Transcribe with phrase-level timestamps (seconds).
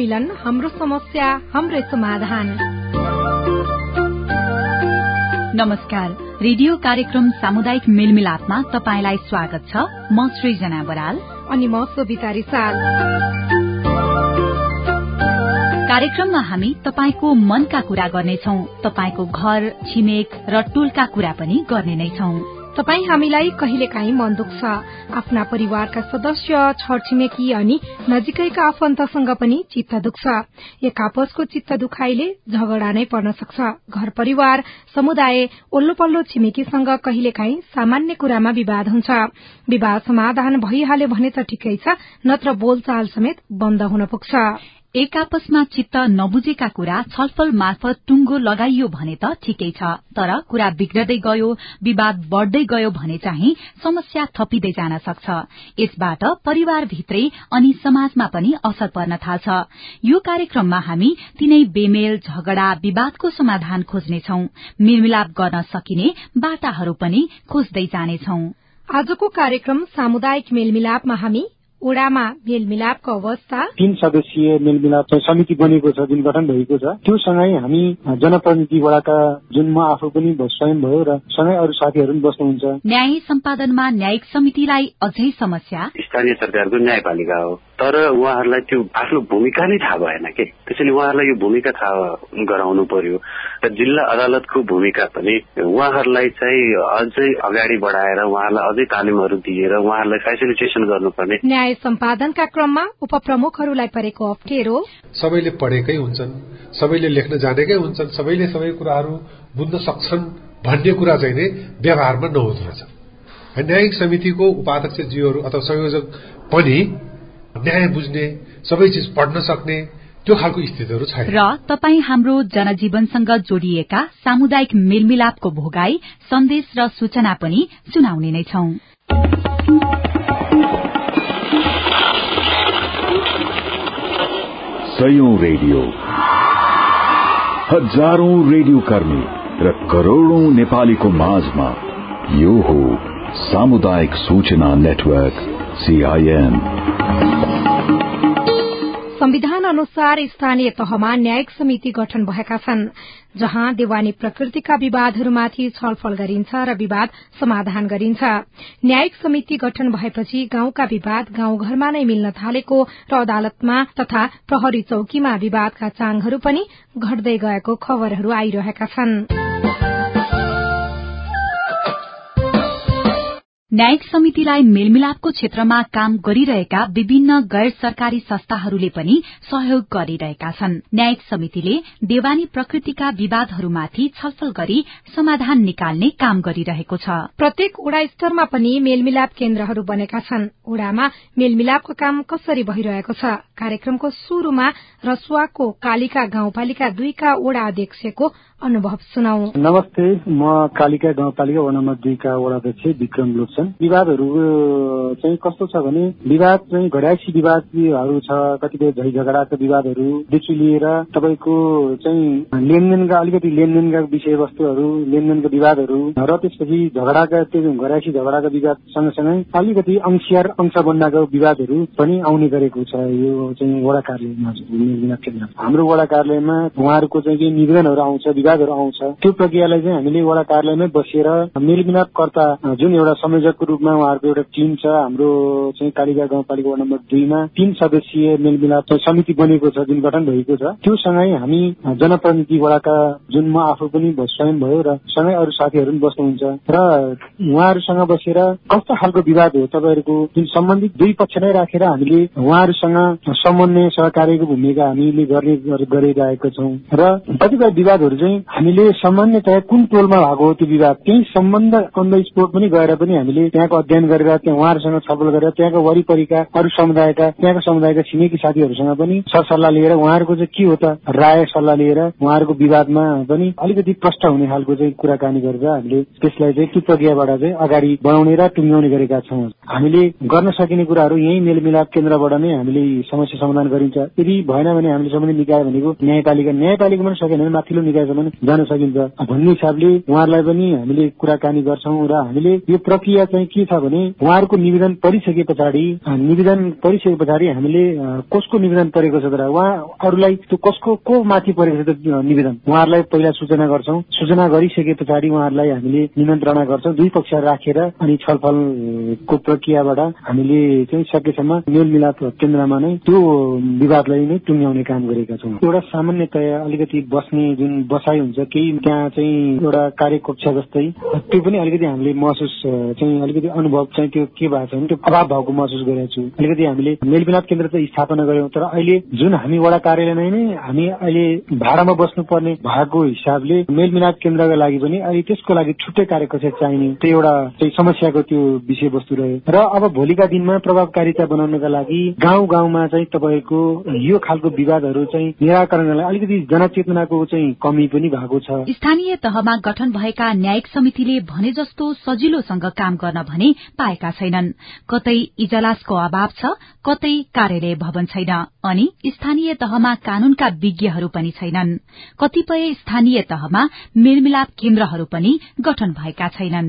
[0.00, 2.46] सम्मिलन हाम्रो समस्या हाम्रै समाधान।
[5.56, 9.76] नमस्कार। रेडियो कार्यक्रम सामुदायिक मेलमिलापमा तपाईँलाई स्वागत छ।
[10.12, 11.18] म सृजना बराल।
[11.50, 12.74] अनि म सोभिता रिसाल
[15.88, 22.08] कार्यक्रममा हामी तपाईँको मनका कुरा गर्नेछौ। तपाईँको घर छिमेक र टोलका कुरा पनि गर्ने नै
[22.16, 24.64] छौं। तपाई हामीलाई कहिलेकाहीँ मन दुख्छ।
[25.10, 27.78] आफ्ना परिवारका सदस्य छरछिमेकी अनि
[28.10, 30.26] नजिकैका आफन्तसँग पनि चित्त दुख्छ।
[30.84, 33.58] एक आपसको चित्त दुखाइले झगडा नै पर्न सक्छ।
[33.90, 34.62] घर परिवार
[34.94, 39.10] समुदाय ओल्लो पल्लो छिमेकीसँग कहिलेकाहीँ सामान्य कुरामा विवाद हुन्छ।
[39.68, 44.30] विवाद समाधान भइहाल्यो भने त ठिकै छ नत्र बोलचाल समेत बन्द हुन पुग्छ।
[44.94, 50.70] एक आपसमा चित्त नबुझेका कुरा छलफल मार्फत टुङ्गो लगाइयो भने त ठिकै छ तर कुरा
[50.78, 51.50] बिग्रदै गयो
[51.86, 55.36] विवाद बढ़दै गयो भने चाहिँ समस्या थपिँदै जान सक्छ।
[55.78, 59.46] यसबाट परिवारभित्रै अनि समाजमा पनि असर पर्न थाल्छ।
[60.04, 64.40] यो कार्यक्रममा हामी तीनै बेमेल झगडा विवादको समाधान खोज्नेछौ।
[64.80, 68.42] मेलमिलाप गर्न सकिने बाटाहरू पनि खोज्दै जानेछौ।
[68.88, 71.46] आजको कार्यक्रम सामुदायिक मेलमिलापमा हामी
[71.82, 77.52] ओडामा मेलमिलापको अवस्था। तीन सदस्यीय मेलमिलाप समिति बनेको छ जुन गठन भएको छ। त्यो सँगै
[77.56, 79.16] हामी जनप्रतिनिधि वडाका
[79.52, 84.24] जुन म आफू पनि स्वयं भयो र सँगै अरू साथीहरू पनि बस्नुहुन्छ। न्याय सम्पादनमा न्यायिक
[84.24, 90.26] समितिलाई अझै समस्या। स्थानीय सरकारको न्यायपालिका हो। तर उहाँहरूलाई त्यो आफ्नो भूमिका नै थाहा भएन
[90.36, 90.44] के?
[90.68, 93.16] त्यसैले उहाँहरूलाई यो भूमिका थाहा गराउनु पर्यो।
[93.64, 96.64] र जिल्ला अदालतको भूमिका पनि उहाँहरूलाई चाहिँ
[97.00, 104.30] अझै अगाडि बढाएर उहाँहरूलाई अझै तालिमहरू दिएर उहाँहरूलाई फेसिलिटेसन गर्नुपर्ने। न्याय सम्पादनका क्रममा उपप्रमुखहरूलाई परेको
[104.30, 104.76] अप्ठ्यारो
[105.16, 106.32] सबैले पढेकै हुन्छन्
[106.76, 109.12] सबैले लेख्न जानेकै हुन्छन् सबैले सबै कुराहरू
[109.56, 110.24] बुझ्न सक्छन्
[110.66, 111.46] भन्ने कुरा चाहिँ नै
[111.80, 112.80] व्यवहारमा नहुँदो रहेछ।
[113.58, 116.04] न्यायिक समितिको उपाध्यक्षज्यूहरू अथवा संयोजक
[116.52, 116.76] पनि
[117.58, 118.24] न्याय बुझ्ने
[118.64, 119.76] सबै चिज पढ्न सक्ने
[120.26, 126.00] त्यो खालको स्थितिहरू छैन। र तपाई हाम्रो जनजीवनसँग जोडिएका सामुदायिक मेलमिलापको भोगाई
[126.30, 128.64] सन्देश र सूचना पनि सुनाउने नै छौ।
[134.94, 135.80] सयौं रेडियो।
[137.70, 139.22] हजारौं रेडियो कर्मी
[139.66, 141.70] र करोड़ौं नेपालीको माझमा
[142.38, 142.80] यो हो
[143.42, 145.59] सामुदायिक सूचना नेटवर्क।
[149.20, 152.88] संविधान अनुसार स्थानीय तहमा न्यायिक समिति गठन भएका छन्
[153.36, 157.08] जहाँ देवानी प्रकृतिका विवादहरूमाथि छलफल गरिन्छ र विवाद
[157.40, 158.22] समाधान गरिन्छ।
[158.84, 162.82] न्यायिक समिति गठन भएपछि गाउँका विवाद गाउँघरमा नै मिल्न थालेको
[163.12, 166.66] र अदालतमा तथा प्रहरी चौकीमा विवादका चाङहरू पनि
[166.98, 169.89] घट्दै गएको खबरहरू आइरहेका छनृ।
[173.72, 179.20] न्यायिक समितिलाई मेलमिलापको क्षेत्रमा काम गरिरहेका विभिन्न गैर सरकारी संस्थाहरूले पनि
[179.50, 184.82] सहयोग गरिरहेका छन्। न्यायिक समितिले देवानी प्रकृतिका विवादहरूमाथि छलफल गरी
[185.14, 191.06] समाधान निकाल्ने काम गरिरहेको छ। प्रत्येक ओड़ा स्तरमा पनि मेलमिलाप केन्द्रहरू बनेका छन्। ओड़ामा
[191.38, 193.24] मेलमिलापको काम कसरी भइरहेको छ?
[193.54, 194.68] कार्यक्रमको शुरूमा
[195.06, 202.36] रसुवाको कालिका गाउँपालिका दुईका ओड़ा अध्यक्षको अनुभव सुनाउ नमस्ते म कालिका गाउँपालिका वडा नम्बर दुईका
[202.36, 203.28] वडाध्यक्ष विक्रम
[203.60, 208.30] लोक्छन् विवादहरू चाहिँ कस्तो छ भने विवाद चाहिँ घडाइसी विवादहरू छ
[208.62, 211.54] कतिपय झै झगडाका विवादहरूदेखि लिएर तपाईँको
[211.96, 212.28] चाहिँ
[212.62, 219.96] लेनदेनका अलिकति लेनदेनका विषयवस्तुहरू लेनदेनका विवादहरू र त्यसपछि झगडाका त्यो घडाइसी झगडाका विवाद सँगसँगै अलिकति
[220.04, 226.56] अंशियार अंश बन्दाको विवादहरू पनि आउने गरेको छ यो चाहिँ वडा कार्यालयमा हाम्रो वडा कार्यालयमा
[226.78, 231.28] उहाँहरूको चाहिँ निवेदनहरू आउँछ विभागहरू आउँछ। त्यो प्रक्रियालाई चाहिँ हामीले वडा कार्यालयमै बसेर
[231.60, 233.12] मेलमिलापकर्ता जुन एउटा
[233.50, 235.28] संयोजकको रूपमा उहाँहरूको एउटा टिम छ हाम्रो
[235.76, 240.56] चाहिँ कालिका गाउँपालिका वार्ड नम्बर दुईमा तीन सदस्यीय मेलमिलाप समिति बनेको छ जुन गठन भएको
[240.56, 241.60] छ। त्यो सँगै हामी
[241.96, 242.96] जनप्रतिनिधि वडाका
[243.30, 246.78] जुन म आफू पनि स्वयं भयो र सँगै अरू साथीहरू पनि बस्नुहुन्छ र
[247.48, 248.38] उहाँहरूसँग बसेर
[248.70, 254.46] कस्तो खालको विवाद हो तपाईँहरूको जुन सम्बन्धित दुई पक्ष नै राखेर हामीले उहाँहरूसँग समन्वय सहकार्यको
[254.46, 255.56] भूमिका हामीले गर्ने
[255.86, 261.22] गरिरहेका छौँ र कतिपय विवादहरू चाहिँ हामीले सामान्यतया कुन टोलमा भएको हो त्यो विवाद त्यही
[261.30, 265.50] सम्बन्ध अन द स्पोट पनि गएर पनि हामीले त्यहाँको अध्ययन गरेर त्यहाँ उहाँहरूसँग छलफल गरेर
[265.50, 270.76] त्यहाँको वरिपरिका अरू समुदायका त्यहाँको समुदायका छिमेकी साथीहरूसँग पनि सरसल्लाह लिएर उहाँहरूको चाहिँ के हो
[270.76, 276.02] त राय सल्लाह लिएर उहाँहरूको विवादमा पनि अलिकति प्रष्ट हुने खालको चाहिँ कुराकानी गरेर हामीले
[276.20, 281.16] त्यसलाई चाहिँ त्यो प्रक्रियाबाट चाहिँ अगाडि बढाउने र टुङ्ग्याउने गरेका छौँ। हामीले गर्न सकिने कुराहरू
[281.16, 285.90] यही मेलमिलाप केन्द्रबाट नै हामीले समस्या समाधान गरिन्छ। यदि भएन भने हामीले सम्बन्धित निकाय भनेको
[286.02, 288.96] न्यायपालिका न्यायपालिका पनि सकेन भने माथिल्लो निकायसम्म जान सकिन्छ।
[289.30, 294.02] भन्ने हिसाबले उहाँहरूलाई पनि हामीले कुराकानी गर्छौँ र हामीले यो प्रक्रिया चाहिँ के छ भने
[294.22, 295.84] उहाँहरूको निवेदन परिसके पछाडि
[296.20, 297.84] निवेदन परिसके पछाडि हामीले
[298.34, 302.56] कसको निवेदन परेको छ तर उहाँहरूलाई त्यो कसको को माथि परेको छ त्यो निवेदन?
[302.68, 308.16] उहाँहरूलाई पहिला सूचना गर्छौँ। सूचना गरिसके पछाडि उहाँहरूलाई हामीले निमन्त्रणा गर्छौँ। दुई पक्ष राखेर अनि
[308.22, 310.60] छलफलको प्रक्रियाबाट हामीले
[310.90, 313.20] चाहिँ सकेसम्म मेलमिलाप केन्द्रमा नै त्यो
[313.80, 319.08] विवादलाई नै टुङ्ग्याउने काम गरेका छौँ। एउटा सामान्यतया अलिकति बस्ने जुन बसाइ हुन्छ केही त्यहाँ
[319.10, 320.86] चाहिँ एउटा कार्यकक्ष जस्तै
[321.30, 322.54] त्यो पनि अलिकति हामीले महसुस
[323.00, 326.22] चाहिँ अलिकति अनुभव चाहिँ त्यो के भएको छ भने त्यो अभाव भएको महसुस गरेको छु।
[326.38, 330.86] अलिकति हामीले मेलमिलाप केन्द्र चाहिँ स्थापना गर्यौँ तर अहिले जुन हामी वडा कार्यालय नै हामी
[330.88, 331.24] अहिले
[331.58, 337.10] भाडामा बस्नुपर्ने भएको हिसाबले मेलमिलाप केन्द्रका लागि पनि अहिले त्यसको लागि छुट्टै कार्यकक्ष चाहिने त्यो
[337.10, 342.86] एउटा चाहिँ समस्याको त्यो विषयवस्तु रह्यो। र अब भोलिका दिनमा प्रभावकारिता बनाउनका लागि गाउँ गाउँमा
[342.86, 343.60] चाहिँ तपाईँको
[344.00, 349.56] यो खालको विवादहरू चाहिँ निराकरण गर्नलाई अलिकति जनचेतनाको चाहिँ कमी पनि भएको छ। स्थानीय तहमा
[349.64, 354.52] गठन भएका न्यायिक समितिले भने जस्तो सजिलोसँग काम गर्न भने पाएका छैनन्।
[354.90, 356.54] कतै इजलासको अभाव छ
[356.84, 358.32] कतै कार्यालय भवन छैन
[358.64, 361.76] अनि स्थानीय तहमा कानूनका विज्ञहरू पनि छैनन्।
[362.20, 366.68] कतिपय स्थानीय तहमा मेलमिलाप केन्द्रहरू पनि गठन भएका छैनन्।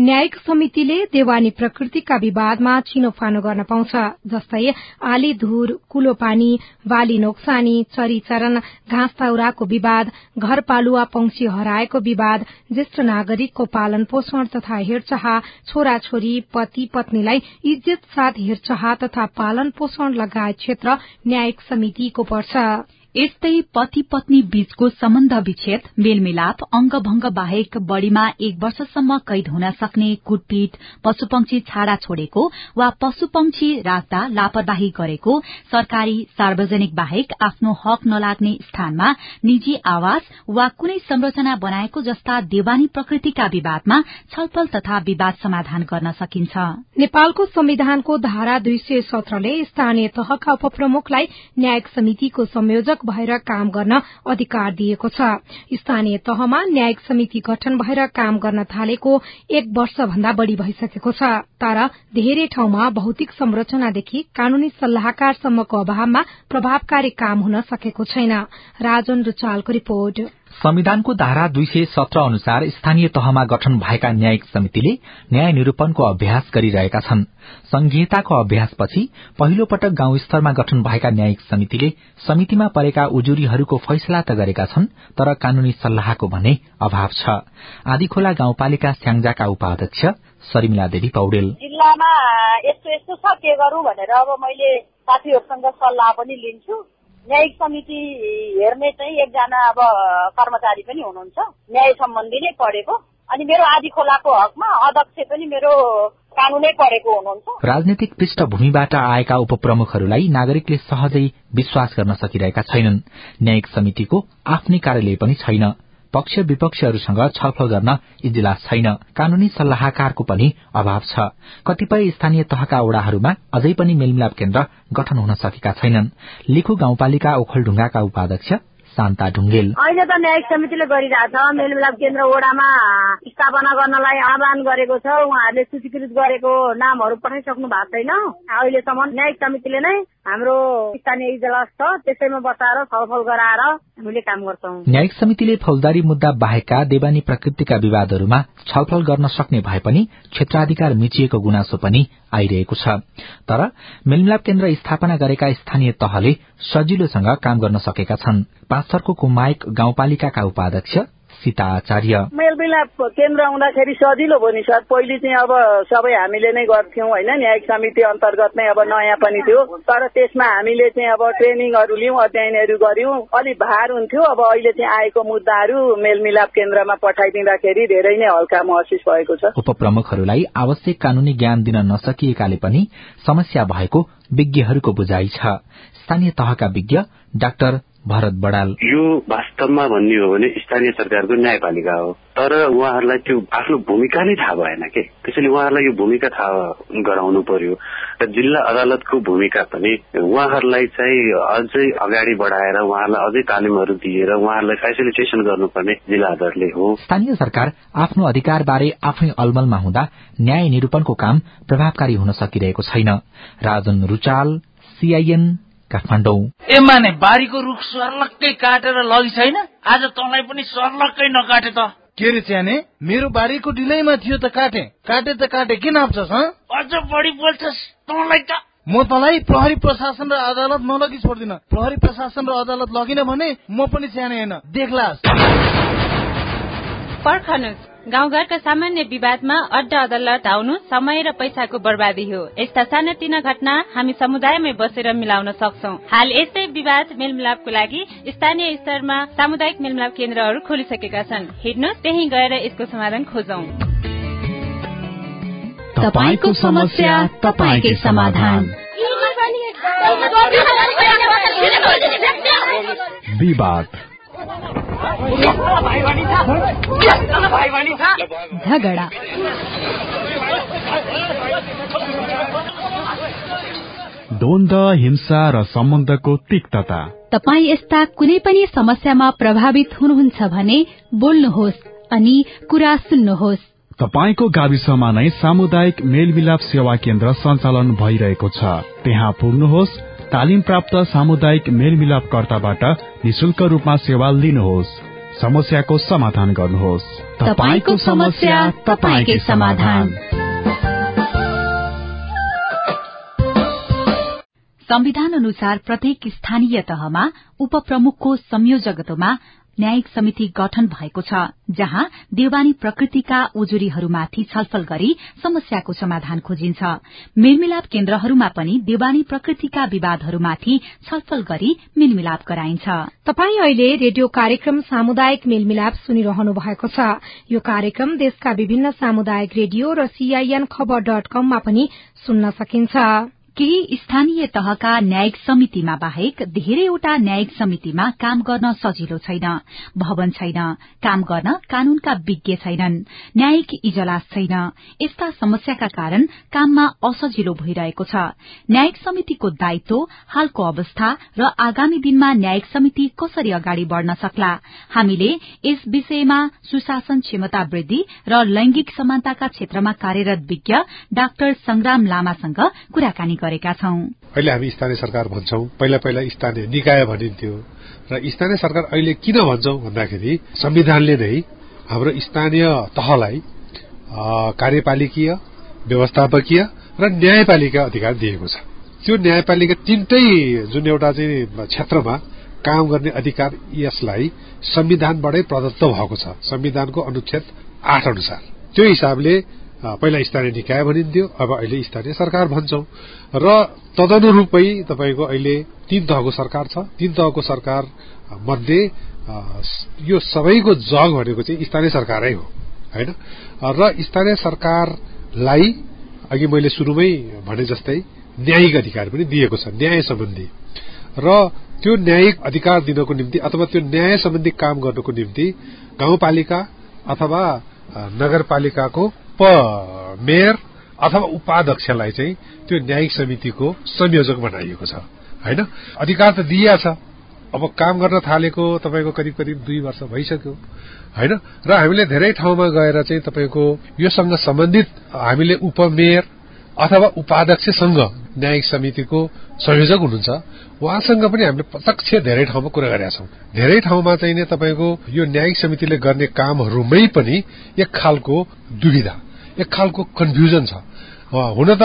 [0.00, 3.92] न्यायिक समितिले देवानी प्रकृतिका विवादमा छिनोफानो गर्न पाउँछ
[4.32, 4.72] जस्तै
[5.12, 6.50] आली धुर कुलो पानी
[6.92, 8.58] बाली नोक्सानी चरी चरण
[8.90, 15.26] घाँस ताउराको विवाद घरपालुवा पंक्षी हराएको विवाद ज्येष्ठ नागरिकको पालन पोषण तथा हेरचाह
[15.72, 17.42] छोराछोरी पति पत्नीलाई
[17.72, 20.96] इज्जत साथ हेरचाह तथा पालन पोषण लगायत क्षेत्र
[21.26, 22.56] न्यायिक समितिको पर्छ।
[23.16, 30.08] यस्तै पति पत्नी बीचको सम्बन्ध विच्छेद मेलमिलाप अंगभंग बाहेक बढ़ीमा एक वर्षसम्म कैद हुन सक्ने
[30.24, 32.44] कुटपिट पशुपक्षी छाडा छोडेको
[32.78, 35.38] वा पशुपक्षी राख्दा लापरवाही गरेको
[35.70, 39.14] सरकारी सार्वजनिक बाहेक आफ्नो हक नलाग्ने स्थानमा
[39.44, 44.00] निजी आवास वा कुनै संरचना बनाएको जस्ता देवानी प्रकृतिका विवादमा
[44.36, 46.56] छलफल तथा विवाद समाधान गर्न सकिन्छ।
[46.98, 51.28] नेपालको संविधानको धारा दुई सय सत्रले स्थानीय तहका उपप्रमुखलाई
[51.58, 55.20] न्यायिक समितिको संयोजक भएर काम गर्न अधिकार दिएको छ।
[55.74, 61.22] स्थानीय तहमा न्यायिक समिति गठन भएर काम गर्न थालेको एक वर्ष भन्दा बढ़ी भइसकेको छ।
[61.60, 68.32] तर धेरै ठाउँमा भौतिक संरचनादेखि कानूनी सल्लाहकारसम्मको अभावमा प्रभावकारी काम हुन सकेको छैन।
[68.82, 70.20] राजन रुचालको रिपोर्ट।
[70.52, 74.92] संविधानको धारा दुई सय सत्र अनुसार स्थानीय तहमा गठन भएका न्यायिक समितिले
[75.32, 77.22] न्याय निरूपणको अभ्यास गरिरहेका छन्।
[77.72, 79.02] संघीयताको अभ्यासपछि
[79.38, 81.92] पहिलो पटक गाउँ स्तरमा गठन भएका न्यायिक समितिले
[82.26, 87.38] समितिमा परेका उजुरीहरूको फैसला त गरेका छन् तर कानूनी सल्लाहको भने अभाव छ।
[87.86, 90.04] आदिखोला गाउँपालिका स्याङ्जाका उपाध्यक्ष
[90.52, 92.12] शर्मिला देवी पौडेल। जिल्लामा
[92.66, 96.97] यस्तो यस्तो छ के गरौँ भनेर अब मैले साथीहरूसँग सल्लाह पनि लिन्छु।
[97.28, 97.98] न्यायिक समिति
[98.60, 99.78] हेर्ने चाहिँ एकजना अब
[100.32, 101.38] कर्मचारी पनि हुनुहुन्छ।
[101.72, 102.94] न्याय सम्बन्धी नै पढेको।
[103.30, 105.72] अनि मेरो आदि खोलाको हकमा अध्यक्ष पनि मेरो
[106.08, 112.98] कानूनै पढेको हुनुहुन्छ। राजनैतिक पृष्ठभूमिबाट आएका उपप्रमुखहरूलाई नागरिकले सहजै विश्वास गर्न सकिरहेका छैनन्।
[113.42, 115.64] न्यायिक समितिको आफ्नै कार्यालय पनि छैन।
[116.14, 121.28] पक्ष विपक्षीहरूसँग छलफल गर्न इजलास छैन। कानूनी सल्लाहकारको पनि अभाव छ।
[121.66, 126.08] कतिपय स्थानीय तहका वड़ाहरूमा अझै पनि मेलमिलाप केन्द्र गठन हुन सकेका छैनन्।
[126.48, 128.52] लिखु गाउँपालिका ओखलढुङ्गाका उपाध्यक्ष
[128.96, 132.68] शान्ता ढुङ्गेल। अहिले त न्यायिक समितिले गरिरहेछ। मेलमिलाप केन्द्र ओडामा
[133.28, 138.10] स्थापना गर्नलाई आह्वान गरेको छ। उहाँहरूले सूचीकृत गरेको नामहरू पठाइसक्नु भएको छैन।
[138.58, 139.94] अहिलेसम्म न्यायिक समितिले नै
[140.28, 140.54] हाम्रो
[140.96, 146.82] स्थानीय इजलास छ त्यसैमा बसाएर छलफल गराएर हामीले काम गर्छौं। न्यायिक समितिले फौजदारी मुद्दा बाहेकका
[146.84, 153.00] देवानी प्रकृतिका विवादहरूमा छलफल गर्न सक्ने भए पनि क्षेत्राधिकार मिचिएको गुनासो पनि आइरहेको छ।
[153.48, 153.60] तर
[154.06, 156.32] मेलमिलाप केन्द्र स्थापना गरेका स्थानीय तहले
[156.72, 160.98] सजिलोसँग काम गर्न सकेका छन्। पाँचथरको कुमायक गाउँपालिकाका उपाध्यक्ष
[161.38, 165.52] सीता आचार्य मेलमिलाप केन्द्र आउँदाखेरि सजिलो भयो नि सर। पहिले चाहिँ अब
[165.86, 170.46] सबै हामीले नै गर्थ्यौँ होइन। न्यायिक समिति अन्तर्गत नै अब नयाँ पनि थियो। तर त्यसमा
[170.46, 175.78] हामीले चाहिँ अब ट्रेनिङहरू लियौँ अध्ययनहरू गर्यौँ अलिक भार हुन्थ्यो। अब अहिले चाहिँ आएको मुद्दाहरू
[175.96, 182.56] मेलमिलाप केन्द्रमा पठाइदिँदाखेरि धेरै नै हल्का महसुस भएको छ। उपप्रमुखहरूलाई आवश्यक कानूनी ज्ञान दिन नसकिएकाले
[182.56, 182.86] पनि
[183.26, 184.00] समस्या भएको
[184.32, 185.58] विज्ञहरूको बुझाइ छ।
[185.98, 186.98] स्थानीय तहका विज्ञ
[187.36, 187.72] डाक्टर
[188.06, 193.78] भरत बडाल। यो वास्तवमा भन्ने हो भने स्थानीय सरकारको न्यायपालिका हो। तर उहाँहरूलाई त्यो आफ्नो
[193.78, 195.02] भूमिका नै थाहा भएन के?
[195.02, 196.72] त्यसैले उहाँहरूलाई यो भूमिका थाहा
[197.08, 197.74] गराउनु पर्यो।
[198.22, 204.76] र जिल्ला अदालतको भूमिका पनि उहाँहरूलाई चाहिँ अझै अगाडि बढाएर उहाँहरूलाई अझै तालिमहरू दिएर उहाँहरूलाई
[204.76, 210.08] फेसिलिटेसन गर्नुपर्ने जिल्ला अदालतले हो। स्थानीय सरकार आफ्नो अधिकार बारे आफै अलमलमा हुँदा
[210.40, 211.38] न्याय निरूपणको काम
[211.68, 213.08] प्रभावकारी हुन सकिरहेको छैन।
[213.62, 214.58] राजन रुचाल
[214.98, 215.58] सीआईएन
[215.90, 219.56] काठमाडौँ। ए माने बारीको रुख सर्लक्कै काटेर लगी छैन?
[219.86, 221.80] आज तँलाई पनि सर्लक्कै नकाटे त।
[222.18, 226.32] के रे च्याने मेरो बारीको डिलैमा थियो त काटे। काटे त काटे के नाप्छस्
[226.76, 228.52] अझ बढी बोल्छस् तँलाई त
[228.88, 233.86] म तँलाई प्रहरी प्रशासन र अदालत नलगी छोड्दिन। प्रहरी प्रशासन र अदालत लगिन भने म
[233.86, 235.18] पनि च्याने होइन। देख्लास्।
[237.24, 243.84] पर्खनुहोस्। गाउँघरका सामान्य विवादमा अड्डा अदालत आउनु समय र पैसाको बर्बादी हो। यस्ता सानातिना घटना
[243.94, 250.60] हामी समुदायमै बसेर मिलाउन सक्छौ। हाल यस्तै विवाद मेलमिलापको लागि स्थानीय स्तरमा सामुदायिक मेलमिलाप केन्द्रहरू
[250.60, 253.62] खोलिसकेका छन्। हिँड्नुहोस् त्यही गएर यसको समाधान खोजौं।
[256.00, 258.62] तपाईँको समस्या तपाईँकै समाधान।
[263.38, 264.07] विवाद।
[268.66, 269.06] झगडा
[274.32, 277.00] द्वन्द हिंसा र सम्बन्धको तिक्तता
[277.32, 280.78] तपाईँ यस्ता कुनै पनि समस्यामा प्रभावित हुनुहुन्छ भने
[281.14, 281.80] बोल्नुहोस्
[282.12, 283.64] अनि कुरा सुन्नुहोस्।
[284.00, 288.64] तपाईँको गाविसमा नै सामुदायिक मेलमिलाप सेवा केन्द्र सञ्चालन भइरहेको छ।
[289.04, 289.94] त्यहाँ पुग्नुहोस्
[290.32, 292.82] तालिम प्राप्त सामुदायिक मेलमिलापकर्ताबाट
[293.24, 294.90] निशुल्क रूपमा सेवा लिनुहोस्।
[295.40, 297.06] समस्याको समाधान गर्नुहोस्।
[297.42, 300.10] तपाईँको समस्या तपाईँकै समाधान।
[304.88, 307.24] संविधान अनुसार प्रत्येक स्थानीय तहमा
[307.60, 309.30] उपप्रमुखको संयोजकत्वमा
[309.80, 312.04] न्यायिक समिति गठन भएको छ जहाँ
[312.34, 315.10] देवानी प्रकृतिका उजुरीहरूमाथि छलफल गरी
[315.42, 316.82] समस्याको समाधान खोजिन्छ।
[317.38, 322.88] मेलमिलाप केन्द्रहरूमा पनि देवानी प्रकृतिका विवादहरूमाथि छलफल गरी मेलमिलाप गराइन्छ।
[323.26, 326.98] तपाई अहिले रेडियो कार्यक्रम सामुदायिक मेलमिलाप सुनिरहनु भएको छ।
[327.52, 331.88] यो कार्यक्रम देशका विभिन्न सामुदायिक रेडियो र सीआईएन खबर डट कममा पनि
[332.26, 332.96] सुन्न सकिन्छ।
[333.58, 339.46] केही स्थानीय तहका न्यायिक समितिमा बाहेक धेरैवटा न्यायिक समितिमा काम गर्न सजिलो छैन
[339.98, 340.58] भवन छैन
[341.02, 342.98] काम गर्न कानूनका विज्ञ छैनन्
[343.36, 344.54] न्यायिक इजलास छैन।
[345.02, 348.14] यस्ता समस्याका कारण काममा असजिलो भइरहेको छ।
[348.70, 354.52] न्यायिक समितिको दायित्व हालको अवस्था र आगामी दिनमा न्यायिक समिति कसरी अगाडि बढ़न सक्ला?
[354.94, 355.30] हामीले
[355.66, 356.38] यस विषयमा
[356.70, 360.78] सुशासन क्षमता वृद्धि र लैंगिक समानताका क्षेत्रमा कार्यरत विज्ञ
[361.14, 362.60] डाक्टर संग्राम लामासँग
[362.94, 363.96] कुराकानी गरेका छौं।
[364.36, 367.54] अहिले हामी स्थानीय सरकार भन्छौं पहिला पहिला स्थानीय निकाय भनिन्थ्यो।
[368.12, 371.34] र स्थानीय सरकार अहिले किन भन्छौं भन्दाखेरि संविधानले नै
[371.90, 372.64] हाम्रो स्थानीय
[372.96, 373.36] तहलाई
[374.60, 375.30] कार्यपालिकीय
[375.88, 376.60] व्यवस्थापकीय
[377.00, 378.56] र न्यायपालिका अधिकार दिएको छ।
[379.04, 380.24] त्यो न्यायपालिका तीनटै
[380.72, 382.14] जुन एउटा चाहिँ क्षेत्रमा
[382.66, 384.24] काम गर्ने अधिकार यसलाई
[384.74, 387.44] संविधानबाटै प्रदत्त भएको छ। संविधानको अनुच्छेद
[387.94, 388.40] आठ अनुसार।
[388.74, 389.34] त्यो हिसाबले
[389.78, 392.82] पहिला स्थानीय निकाय भनिन्थ्यो अब अहिले स्थानीय सरकार भन्छौं।
[393.34, 393.46] र
[393.94, 395.54] तदनुरूपै तपाईँको अहिले
[395.88, 397.82] तीन तहको सरकार छ। तीन तहको सरकार
[398.42, 398.80] मध्ये
[400.02, 402.44] यो सबैको जग भनेको चाहिँ स्थानीय सरकारै हो
[402.94, 403.10] होइन?
[403.62, 405.66] र स्थानीय सरकारलाई
[406.30, 407.10] अघि मैले शुरूमै
[407.46, 407.98] भने जस्तै
[408.40, 410.46] न्यायिक अधिकार पनि दिएको छ न्याय सम्बन्धी।
[411.18, 411.28] र
[411.82, 415.46] त्यो न्यायिक अधिकार दिनको निम्ति अथवा त्यो न्याय सम्बन्धी काम गर्नको निम्ति
[416.00, 416.58] गाउँपालिका
[417.06, 417.42] अथवा
[418.18, 419.04] नगरपालिकाको
[419.42, 420.54] मेयर
[420.98, 422.34] अथवा उपाध्यक्षलाई चाहिँ
[422.68, 424.94] त्यो न्यायिक समितिको संयोजक बनाइएको छ।
[425.44, 425.66] होइन?
[425.98, 426.86] अधिकार त दिइया छ।
[427.54, 430.52] अब काम गर्न थालेको तपाईँको करिब करिब दुई वर्ष भइसक्यो।
[431.16, 431.32] होइन?
[431.66, 433.64] र हामीले धेरै ठाउँमा गएर चाहिँ तपाईँको
[434.00, 436.22] योसँग सम्बन्धित हामीले उपमेयर
[436.78, 437.98] अथवा उपाध्यक्षसँग
[438.38, 440.28] न्यायिक समितिको संयोजक हुनुहुन्छ।
[440.82, 445.56] उहाँसँग पनि हामीले प्रत्यक्ष धेरै ठाउँमा कुरा गरेका छौँ। धेरै ठाउँमा चाहिँ तपाईँको यो न्यायिक
[445.58, 447.42] समितिले गर्ने कामहरूमै पनि
[447.78, 448.36] एक खालको
[448.72, 449.27] दुविधा।
[449.60, 450.72] एक खालको कन्फ्युजन छ।
[451.32, 451.82] हुन त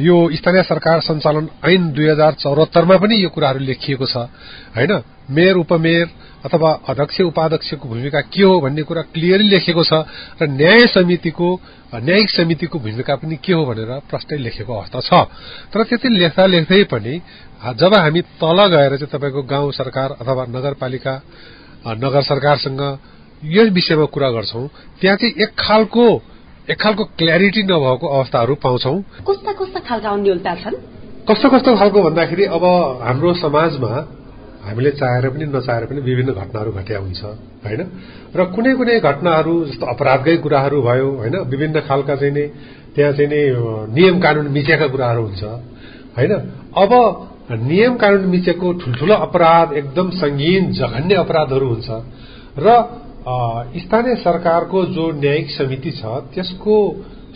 [0.00, 4.16] यो स्थानीय सरकार सञ्चालन ऐन दुई हजार चौरात्तरमा पनि यो कुराहरू लेखिएको छ
[4.76, 4.92] होइन?
[5.30, 6.06] मेयर उपमेयर
[6.44, 9.92] अथवा अध्यक्ष उपाध्यक्षको भूमिका के हो भन्ने कुरा क्लियरली लेखेको छ
[10.40, 11.48] र न्याय समितिको
[11.94, 15.12] न्यायिक समितिको भूमिका पनि के हो भनेर प्रष्टै लेखेको अवस्था छ।
[15.70, 17.14] तर त्यति लेख्दा लेख्दै पनि
[17.76, 21.14] जब हामी तल गएर चाहिँ तपाईँको गाउँ सरकार अथवा नगरपालिका
[22.00, 22.82] नगर सरकारसँग
[23.44, 24.66] यस विषयमा कुरा गर्छौं
[25.00, 26.06] त्यहाँ चाहिँ एक खालको
[26.70, 28.94] एक खालको क्ल्यारिटी नभएको अवस्थाहरू पाउँछौ।
[29.26, 30.76] कस्ता कस्ता खालका अन्यलता छन्?
[31.26, 32.64] कस्तो कस्तो खालको भन्दाखेरि अब
[33.02, 33.92] हाम्रो समाजमा
[34.62, 37.22] हामीले चाहेर पनि नचाहेर पनि विभिन्न घटनाहरू घट्या हुन्छ
[37.66, 37.80] होइन?
[38.36, 41.36] र कुनै कुनै घटनाहरू जस्तो अपराधकै कुराहरू भयो होइन?
[41.50, 42.46] विभिन्न खालका चाहिँ नै
[42.94, 43.42] त्यहाँ चाहिँ नै
[43.90, 45.42] नियम कानून मिचेका कुराहरू हुन्छ
[46.16, 46.32] होइन?
[46.76, 46.92] अब
[47.66, 51.88] नियम कानून मिचेको ठुल्ठुलो अपराध एकदम संगीन जघन्य अपराधहरू हुन्छ
[52.58, 52.66] र
[53.22, 56.76] स्थानीय सरकारको जो न्यायिक समिति छ त्यसको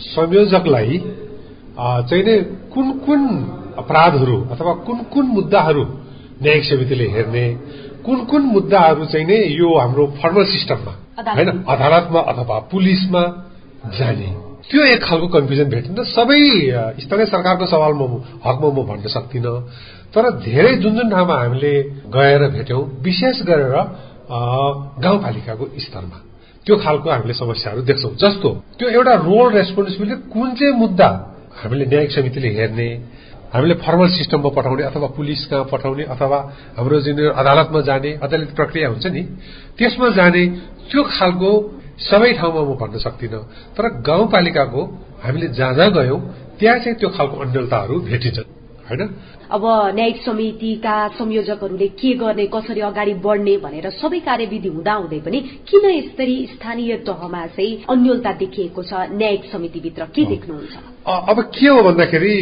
[0.01, 0.97] संयोजकलाई
[1.77, 2.37] चाहिँ नै
[2.73, 3.21] कुन कुन
[3.77, 5.83] अपराधहरू अथवा कुन कुन मुद्दाहरू
[6.41, 7.47] न्यायिक समितिले हेर्ने
[8.05, 10.93] कुन कुन मुद्दाहरू चाहिँ नै यो हाम्रो फर्मल सिस्टममा
[11.29, 13.23] होइन अदालतमा अथवा पुलिसमा
[13.97, 14.29] जाने।
[14.69, 16.41] त्यो एक खालको कन्फ्युजन भेटिन्छ सबै
[16.99, 18.05] स्थानीय सरकारको सवालमा
[18.45, 19.55] हकमा म भन्न सक्दिनँ।
[20.13, 21.73] तर धेरै जुन जुन ठाउँमा हामीले
[22.09, 23.75] गएर भेट्यौं विशेष गरेर
[24.29, 26.17] गाउँपालिकाको स्तरमा।
[26.65, 31.09] त्यो खालको हामीले समस्याहरू देख्छौँ। जस्तो त्यो एउटा रोल रेस्पोन्सिबिलिटी कुन चाहिँ मुद्दा
[31.55, 32.89] हामीले न्यायिक समितिले हेर्ने
[33.53, 36.39] हामीले फर्मल सिस्टममा पठाउने अथवा पुलिस कहाँ पठाउने अथवा
[36.77, 39.21] हाम्रो जुन अदालतमा जाने अदालत प्रक्रिया हुन्छ नि
[39.77, 40.43] त्यसमा जाने
[40.89, 41.51] त्यो खालको
[42.01, 43.41] सबै ठाउँमा म भन्न सक्दिनँ।
[43.77, 44.81] तर गाउँपालिकाको
[45.23, 46.19] हामीले जहाँ जहाँ गयौं
[46.59, 49.01] त्यहाँ चाहिँ त्यो खालको अन्यलताहरू भेटिन्छन्। होइन?
[49.51, 49.63] अब
[49.95, 56.37] न्यायिक समितिका संयोजकहरूले के गर्ने कसरी अगाडि बढ्ने भनेर सबै कार्यविधि हुँदाहुँदै पनि किन यसरी
[56.53, 58.93] स्थानीय तहमा चाहिँ अन्यलता देखिएको छ?
[59.11, 60.73] न्यायिक समितिभित्र के देख्नुहुन्छ?
[61.05, 62.37] अब के हो भन्दाखेरि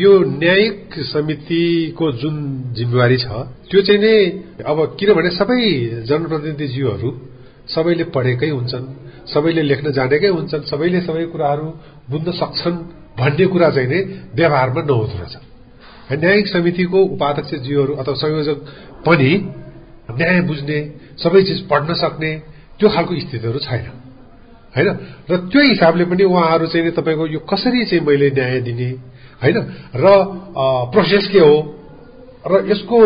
[0.00, 2.36] यो न्यायिक समितिको जुन
[2.76, 3.28] जिम्मेवारी छ
[3.68, 4.16] त्यो चाहिँ नै
[4.64, 5.60] अब किनभने सबै
[6.08, 7.10] जनप्रतिनिधिज्यूहरू
[7.68, 8.86] सबैले पढेकै हुन्छन्
[9.28, 11.66] सबैले लेख्न जानेकै हुन्छन् सबैले सबै कुराहरू
[12.10, 12.76] बुझ्न सक्छन्
[13.20, 14.00] भन्ने कुरा चाहिँ नै
[14.32, 15.49] व्यवहारमा नहुँदो रहेछ।
[16.12, 18.58] न्यायिक समितिको उपाध्यक्षज्यूहरू अथवा संयोजक
[19.06, 19.30] पनि
[20.10, 20.78] न्याय बुझ्ने
[21.18, 22.30] सबै चिज पढ्न सक्ने
[22.80, 23.86] त्यो खालको स्थितिहरू छैन।
[24.74, 24.88] होइन?
[25.30, 28.90] र त्यो हिसाबले पनि उहाँहरू चाहिँ तपाईँको यो कसरी चाहिँ मैले न्याय दिने
[29.42, 29.56] होइन?
[29.94, 30.04] र
[30.90, 31.54] प्रोसेस के हो?
[32.42, 32.98] र यसको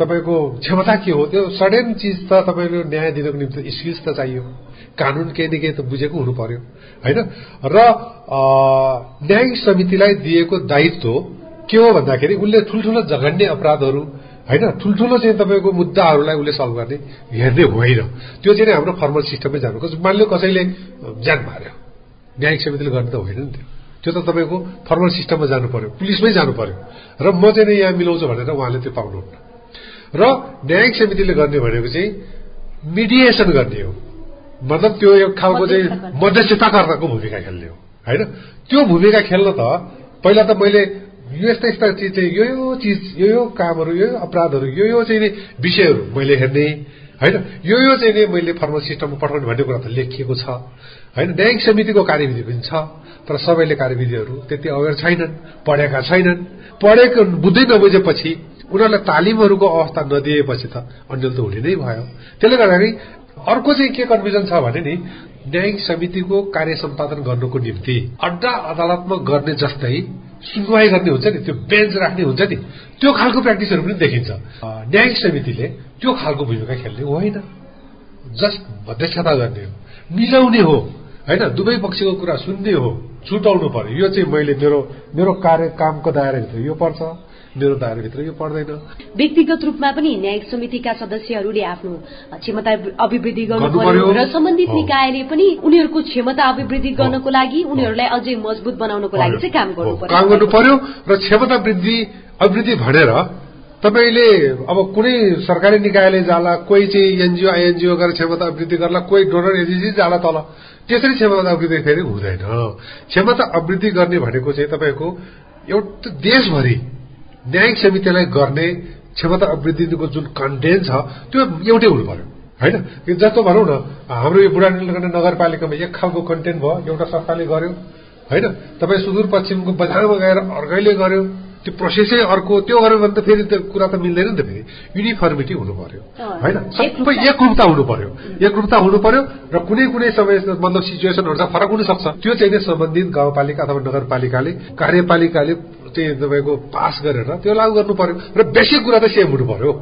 [0.00, 1.26] तपाईँको क्षमता के हो?
[1.26, 4.42] त्यो सडन चिज त तपाईँले न्याय दिनको निम्ति स्किल्स त चाहियो।
[4.98, 6.58] कानून केही न केही त बुझेको हुनु पर्यो।
[7.04, 7.18] होइन?
[7.64, 7.76] र
[9.28, 11.10] न्यायिक समितिलाई दिएको दायित्व
[11.72, 14.02] के हो भन्दाखेरि उसले ठुल्ठुलो जघन्य अपराधहरू
[14.48, 16.96] होइन ठुल्ठुलो चाहिँ तपाईँको मुद्दाहरूलाई उसले सल्भ गर्ने
[17.32, 18.00] हेर्ने होइन।
[18.42, 20.62] त्यो चाहिँ हाम्रो फर्मल सिस्टममै जानु मानिलियो कसैले
[21.24, 21.72] ज्यान मार्यो
[22.40, 23.64] न्यायिक समितिले गर्ने त होइन नि त्यो।
[24.02, 24.56] त्यो त तपाईँको
[24.88, 26.74] फर्मल सिस्टममा जानु पर्यो पुलिसमै जानु पर्यो
[27.22, 29.34] र म चाहिँ यहाँ मिलाउँछु भनेर उहाँले त्यो पाउनुहुन्न।
[30.12, 30.22] र
[30.66, 32.08] न्यायिक समितिले गर्ने भनेको चाहिँ
[32.96, 33.92] मिडिएसन गर्ने हो।
[34.62, 35.84] मतलब त्यो एक खालको चाहिँ
[36.18, 37.76] मध्यस्थताकर्ताको भूमिका खेल्ने हो।
[38.06, 38.22] होइन?
[38.68, 39.62] त्यो भूमिका खेल्न त
[40.24, 40.82] पहिला त मैले
[41.32, 45.02] यो यस्ता यस्ता चिज चाहिँ यो यो चिज यो यो कामहरू यो अपराधहरू यो यो
[45.04, 46.66] चाहिँ विषयहरू मैले हेर्ने
[47.20, 47.34] होइन?
[47.64, 50.46] यो यो चाहिँ नै मैले फर्मल सिस्टममा पठाउने भन्ने कुरा त लेखिएको छ
[51.16, 51.30] होइन?
[51.32, 52.72] न्यायिक समितिको कार्यविधि पनि छ
[53.22, 56.38] तर सबैले कार्यविधिहरू त्यति अवेर छैनन् पढेका छैनन्।
[56.82, 58.30] पढेको बुझ्दै नबुझेपछि
[58.68, 60.76] उनीहरूलाई तालिमहरूको अवस्था नदिएपछि त
[61.10, 62.04] अन्यल त हुने नै भयो।
[62.40, 62.90] त्यसले गर्दाखेरि
[63.44, 64.94] अर्को चाहिँ के कन्फ्युजन छ भने नि
[65.48, 69.96] न्यायिक समितिको कार्य सम्पादन गर्नुको निम्ति अड्डा अदालतमा गर्ने जस्तै
[70.44, 72.56] सुनवाई गर्ने हुन्छ नि त्यो बेन्च राख्ने हुन्छ नि
[73.00, 74.30] त्यो खालको प्र्याक्टिसहरू पनि देखिन्छ।
[74.90, 75.66] न्यायिक समितिले
[76.00, 77.36] त्यो खालको भूमिका खेल्ने होइन।
[78.32, 79.72] जस्ट मध्यस्थता गर्ने हो।
[80.16, 80.76] मिलाउने हो
[81.28, 81.42] होइन?
[81.56, 82.90] दुवै पक्षको कुरा सुन्ने हो
[83.26, 84.78] छुटाउनु पर्यो। यो चाहिँ मैले मेरो
[85.14, 87.00] मेरो कार्य कामको दायराभित्र यो पर्छ।
[87.52, 88.70] मेरो दायराभित्र यो पर्दैन।
[89.12, 91.92] व्यक्तिगत रूपमा पनि न्यायिक समितिका सदस्यहरूले आफ्नो
[92.40, 98.34] क्षमता अभिवृद्धि गर्नु पर्यो। र सम्बन्धित निकायले पनि उनीहरूको क्षमता अभिवृद्धि गर्नको लागि उनीहरूलाई अझै
[98.40, 100.74] मजबुत बनाउनको लागि चाहिँ काम गर्नु पर्यो। काम गर्नु पर्यो
[101.08, 101.96] र क्षमता वृद्धि
[102.40, 103.10] अभिवृद्धि भनेर
[103.84, 104.28] तपाईँले
[104.64, 109.60] अब कुनै सरकारी निकायले जाला कोही चाहिँ एनजिओ आइएनजिओ गरेर क्षमता अभिवृद्धि गर्ला कोही डोनर
[109.60, 110.36] एजेन्सी जाला तल
[110.88, 112.40] त्यसरी क्षमता अभिवृद्धि फेरि हुँदैन।
[113.12, 115.06] क्षमता अभिवृद्धि गर्ने भनेको चाहिँ तपाईँको
[115.68, 116.76] एउटा देशभरि
[117.44, 118.66] न्यायिक समितिलाई गर्ने
[119.14, 120.90] क्षमता अभिवृद्धिको जुन कन्टेन्ट छ
[121.30, 122.24] त्यो एउटै हुनु पर्यो
[122.60, 122.76] होइन
[123.16, 123.72] जस्तो भनौँ न
[124.08, 124.68] हाम्रो यो बुढा
[125.10, 127.70] नगरपालिकामा एक खालको कन्टेन्ट भयो एउटा संस्थाले गर्यो
[128.30, 128.44] होइन?
[128.80, 131.22] तपाईँ सुदूरपश्चिमको बजारमा गएर अर्कैले गर्यो
[131.64, 134.62] त्यो प्रोसेसै अर्को त्यो गर्यो भने त फेरि त्यो कुरा त मिल्दैन नि त फेरि।
[134.96, 136.00] युनिफर्मिटी हुनु पर्यो
[136.42, 136.56] होइन?
[136.70, 138.08] सबै एकरूपता हुनु पर्यो
[138.40, 139.20] एकरूपता हुनु पर्यो
[139.52, 143.80] र कुनै कुनै समय मतलब सिचुएसनहरू चाहिँ फरक हुन सक्छ त्यो चाहिँ सम्बन्धित गाउँपालिका अथवा
[143.80, 145.54] नगरपालिकाले कार्यपालिकाले
[145.94, 149.72] चाहिँ तपाईँको पास गरेर त्यो लागू गर्नु पर्यो। र बेसिक कुरा त सेम हुनु पर्यो।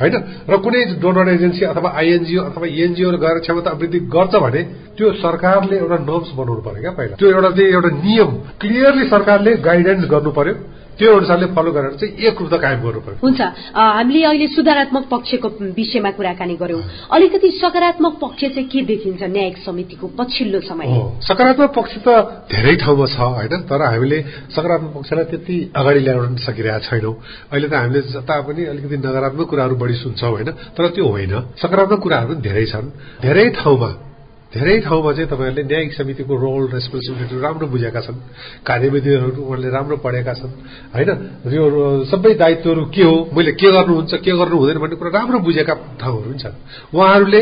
[0.00, 0.14] होइन?
[0.50, 4.62] र कुनै डोनर एजेन्सी अथवा आइएनजिओ अथवा एनजिओ गएर क्षमता वृद्धि गर्छ भने
[4.96, 9.52] त्यो सरकारले एउटा नर्म्स बनाउनु पर्यो क्या पहिला। त्यो एउटा चाहिँ एउटा नियम क्लियरली सरकारले
[9.58, 10.54] गाइडेन्स गर्नु पर्यो।
[10.98, 13.40] त्यो अनुसारले फलो गरेर चाहिँ एकरूपता कायम गर्नु पर्यो हुन्छ
[13.74, 16.82] हामीले अहिले सुधारात्मक पक्षको विषयमा कुराकानी गर्यौं
[17.14, 20.86] अलिकति सकारात्मक पक्ष चाहिँ के देखिन्छ न्यायिक समितिको पछिल्लो समय?
[21.22, 22.08] सकारात्मक पक्ष त
[22.50, 23.54] धेरै ठाउँमा छ होइन?
[23.70, 24.18] तर हामीले
[24.56, 27.14] सकारात्मक पक्षलाई त्यति अगाडि ल्याउन सकिरहेका छैनौँ।
[27.52, 30.50] अहिले त हामीले जता पनि अलिकति नकारात्मक कुराहरू बढी सुन्छौँ होइन?
[30.74, 32.86] तर त्यो होइन। सकारात्मक कुराहरू पनि धेरै छन्।
[33.22, 34.07] धेरै ठाउँमा
[34.48, 38.16] धेरै ठाउँमा चाहिँ तपाईँहरूले न्यायिक समितिको रोल रेस्पोन्सिबिलिटी राम्रो बुझेका छन्।
[38.64, 40.52] कार्यविधिहरू उहाँले राम्रो पढेका छन्।
[40.88, 41.10] होइन?
[41.52, 41.64] यो
[42.08, 43.16] सबै दायित्वहरू के हो?
[43.28, 46.56] मैले के गर्नुहुन्छ के गर्नु हुँदैन भन्ने कुरा राम्रो बुझेका ठाउँहरू पनि छन्।
[46.96, 47.40] उहाँहरूले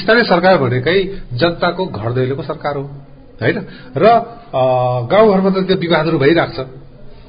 [0.00, 0.98] स्थानीय सरकार भनेकै
[1.36, 2.84] जनताको घर दैलोको सरकार हो।
[3.36, 3.56] होइन?
[4.00, 4.04] र
[5.12, 6.85] गाउँघरमा त त्यो विवादहरू भइरहेको छ।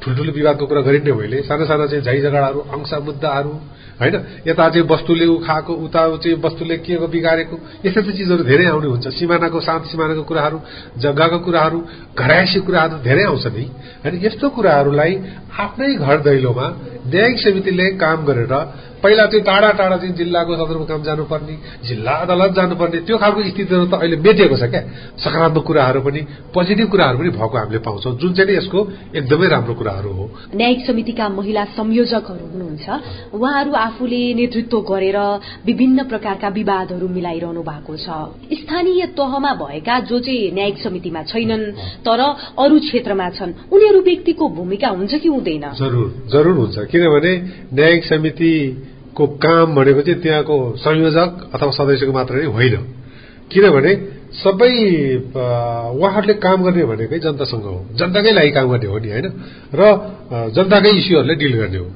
[0.07, 2.59] ठुल्ठुलो विवादको कुरा गरिन्ने मैले। साना साना चाहिँ झै झगडाहरू
[3.03, 3.51] मुद्दाहरू
[3.99, 4.15] होइन?
[4.47, 9.07] यता चाहिँ वस्तुले खाएको उता चाहिँ वस्तुले के बिगारेको यस्ता यस्ता चिजहरू धेरै आउने हुन्छ।
[9.19, 10.57] सिमानाको शान्त सिमानाको कुराहरू
[10.97, 11.77] जग्गाको कुराहरू
[12.15, 13.65] घरायसी कुराहरू धेरै आउँछ नि।
[14.03, 14.15] होइन?
[14.23, 15.11] यस्तो कुराहरूलाई
[15.59, 16.67] आफ्नै घर दैलोमा
[17.07, 18.53] न्यायिक समितिले काम गरेर
[19.03, 21.55] पहिला चाहिँ टाढा टाढा चाहिँ जिल्लाको सदरमुकाम जानुपर्ने
[21.87, 24.81] जिल्ला अदालत जानुपर्ने त्यो खालको स्थितिहरू त अहिले मेटिएको छ क्या।
[25.17, 26.21] सकारात्मक कुराहरू पनि
[26.53, 28.79] पोजिटिभ कुराहरू पनि भएको हामीले पाउँछौँ। जुन चाहिँ यसको
[29.15, 32.85] एकदमै राम्रो कुराहरू हो। न्यायिक समितिका महिला संयोजकहरू हुनुहुन्छ।
[33.33, 35.17] उहाँहरू आफूले नेतृत्व गरेर
[35.65, 38.07] विभिन्न प्रकारका विवादहरू मिलाइरहनु भएको छ।
[38.57, 41.65] स्थानीय तहमा भएका जो चाहिँ न्यायिक समितिमा छैनन्
[42.01, 42.19] तर
[42.57, 45.65] अरू क्षेत्रमा छन् उनीहरू व्यक्तिको भूमिका हुन्छ कि हुँदैन?
[45.77, 47.33] जरुर जरुर हुन्छ। किनभने
[47.73, 48.53] न्यायिक समिति
[49.17, 52.75] को काम भनेको चाहिँ त्यहाँको संयोजक अथवा सदस्यको मात्र नै होइन।
[53.51, 53.93] किनभने
[54.37, 54.73] सबै
[55.97, 59.27] उहाँहरूले काम गर्ने भनेकै जनतासँग हो। जनताकै लागि काम गर्ने हो नि होइन?
[59.73, 59.81] र
[60.53, 61.89] जनताकै इस्युहरूलाई डिल गर्ने हो।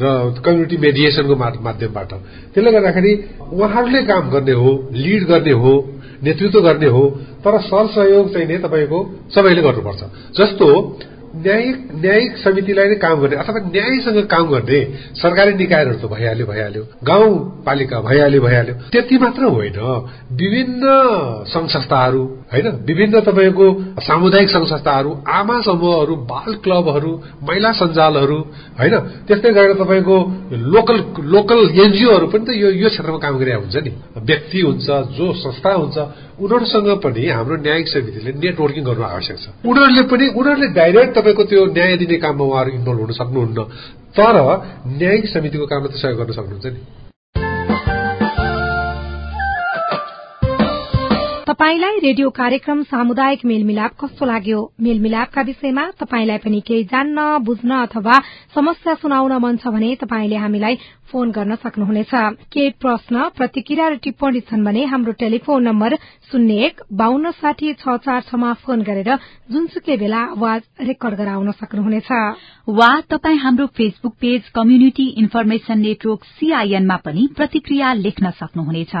[0.00, 0.04] र
[0.44, 2.10] कम्युनिटी मेडिएसनको माध्यमबाट।
[2.52, 3.12] त्यसले गर्दाखेरि
[3.52, 5.72] उहाँहरूले काम गर्ने हो लिड गर्ने हो
[6.22, 7.04] नेतृत्व गर्ने हो
[7.44, 8.98] तर सरसहयोग चाहिँ नै तपाईँको
[9.34, 10.02] सबैले गर्नुपर्छ।
[10.38, 10.66] जस्तो
[11.42, 14.80] न्यायिक न्यायिक समितिलाई नै काम गर्ने अथवा न्यायसँग काम गर्ने
[15.22, 19.78] सरकारी निकायहरू त भइहाल्यो भइहाल्यो। गाउँपालिका भइहाल्यो भइहाल्यो। त्यति मात्र होइन
[20.40, 20.84] विभिन्न
[21.52, 22.66] संघ संस्थाहरू होइन?
[22.88, 23.66] विभिन्न तपाईँको
[24.00, 28.38] सामुदायिक संघ संस्थाहरू आमा समूहहरू बाल क्लबहरू महिला सञ्जालहरू
[28.78, 28.94] होइन?
[29.28, 30.16] त्यस्तै गरेर तपाईँको
[30.74, 35.26] लोकल लोकल एनजिओहरू पनि त यो यो क्षेत्रमा काम गरिरहेको हुन्छ नि। व्यक्ति हुन्छ जो
[35.34, 35.96] संस्था हुन्छ
[36.40, 41.64] उनीहरूसँग पनि हाम्रो न्यायिक समितिले नेटवर्किङ गर्नु आवश्यक छ। उनीहरूले पनि उनीहरूले डाइरेक्ट तपाईँको त्यो
[41.76, 43.58] न्याय दिने काममा उहाँहरू इन्भल्भ हुन सक्नुहुन्न।
[44.16, 44.36] तर
[44.96, 47.07] न्यायिक समितिको काममा त सहयोग गर्न सक्नुहुन्छ नि।
[51.58, 54.58] तपाईलाई रेडियो कार्यक्रम सामुदायिक मेलमिलाप कस्तो लाग्यो?
[54.80, 58.18] मेलमिलापका विषयमा तपाईलाई पनि केही जान्न बुझ्न अथवा
[58.54, 60.76] समस्या सुनाउन मन छ भने तपाईँले हामीलाई
[61.10, 62.14] फोन गर्न सक्नुहुनेछ।
[62.54, 65.96] केही प्रश्न प्रतिक्रिया र टिप्पणी छन् भने हाम्रो टेलिफोन नम्बर
[66.30, 69.10] शून्य एक बान्न साठी छ चार छमा फोन गरेर
[69.50, 72.10] जुनसुकै बेला आवाज रेकर्ड गराउन सक्नुहुनेछ।
[72.70, 78.94] वा तपाई हाम्रो Facebook page community information network सीआईएनमा पनि प्रतिक्रिया लेख्न सक्नुहुनेछ।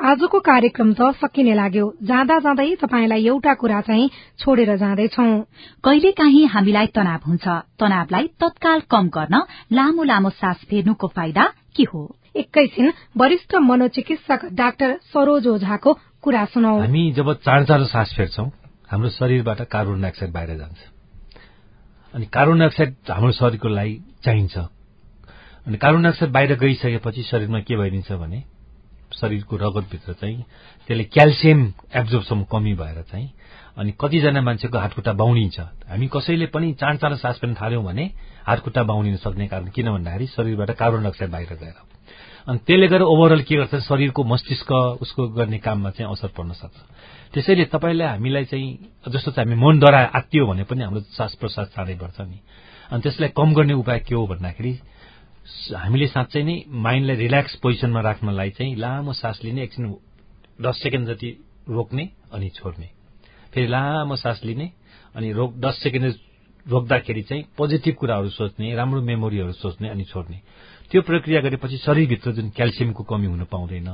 [0.00, 4.08] आजको कार्यक्रम त सकिने लाग्यो। जाँदा जाँदै तपाईँलाई एउटा कुरा चाहिँ
[4.40, 5.24] छोडेर जाँदैछौ।
[5.84, 9.36] कहिलेकाहीँ हामीलाई तनाव हुन्छ। तनावलाई तत्काल कम गर्न
[9.70, 11.44] लामो लामो सास फेर्नुको फाइदा
[11.76, 12.00] के हो?
[12.32, 18.48] एकैछिन वरिष्ठ मनोचिकित्सक डाक्टर सरोज ओझाको कुरा सुनौ। हामी जब चाँडो चाँडो सास फेर्छौं
[18.90, 20.78] हाम्रो शरीरबाट कार्बन डाइअक्साइड बाहिर जान्छ।
[22.14, 24.56] अनि कार्बन डाइअक्साइड हाम्रो शरीरको लागि चाहिन्छ।
[25.66, 28.42] अनि कार्बन डाइअक्साइड बाहिर गइसकेपछि शरीरमा के भइदिन्छ भने
[29.12, 30.44] शरीरको रगतभित्र चाहिँ
[30.88, 31.60] त्यसले क्याल्सियम
[31.94, 33.30] एब्जोर्बसम्म कमी भएर चाहिँ
[33.78, 38.10] अनि कतिजना मान्छेको हातखुट्टा बाहुनिन्छ हामी कसैले पनि चाँड चाँडो सास फेर्न थाल्यौँ भने
[38.46, 41.76] हातखुट्टा बाहुनिन सक्ने कारण किन भन्दाखेरि शरीरबाट कार्बन डाइअक्साइड बाहिर गएर।
[42.48, 43.74] अनि त्यसले गर्दा ओभरअल के गर्छ?
[43.84, 44.72] शरीरको मस्तिष्क
[45.04, 46.76] उसको गर्ने काममा चाहिँ असर पर्न सक्छ।
[47.34, 48.68] त्यसैले तपाईँलाई हामीलाई चाहिँ
[49.08, 52.38] जस्तो चाहिँ हामी मनद्वारा आत्तियो भने पनि हाम्रो श्वास प्रश्वास चाँडै बढ्छ नि।
[52.90, 54.72] अनि त्यसलाई कम गर्ने उपाय के हो भन्दाखेरि
[55.50, 59.84] हामीले साँच्चै नै माइन्डलाई रिल्याक्स पोजिसनमा राख्नलाई चाहिँ लामो सास लिने एकछिन
[60.62, 61.30] दस सेकेन्ड जति
[61.68, 62.88] रोक्ने अनि छोड्ने।
[63.52, 64.66] फेरि लामो सास लिने
[65.14, 66.14] अनि रोक दस सेकेन्ड
[66.66, 70.38] रोक्दाखेरि चाहिँ पोजिटिभ कुराहरू सोच्ने राम्रो मेमोरीहरू सोच्ने अनि छोड्ने।
[70.90, 73.88] त्यो प्रक्रिया गरेपछि शरीरभित्र जुन क्याल्सियमको कमी हुन पाउँदैन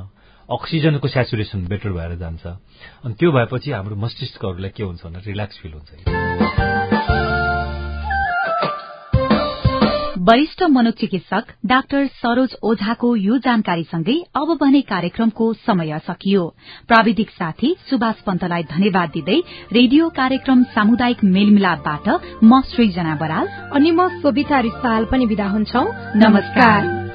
[0.48, 2.46] अक्सिजनको सेचुरेसन बेटर भएर जान्छ।
[3.04, 6.65] अनि त्यो भएपछि हाम्रो मस्तिष्कहरूलाई के हुन्छ भने रिल्याक्स फिल हुन्छ।
[10.28, 16.42] वरिष्ठ मनोचिकित्सक डाक्टर सरोज ओझाको यो जानकारीसँगै अब भने कार्यक्रमको समय सकियो।
[16.88, 19.38] प्राविधिक साथी सुभाष पन्तलाई धन्यवाद दिँदै
[19.72, 22.08] रेडियो कार्यक्रम सामुदायिक मेलमिलापबाट
[22.44, 25.86] म सृजना बराल। अनि म सोभिता रिसाल पनि विदा हुन्छौ।
[26.18, 27.05] नमस्कार।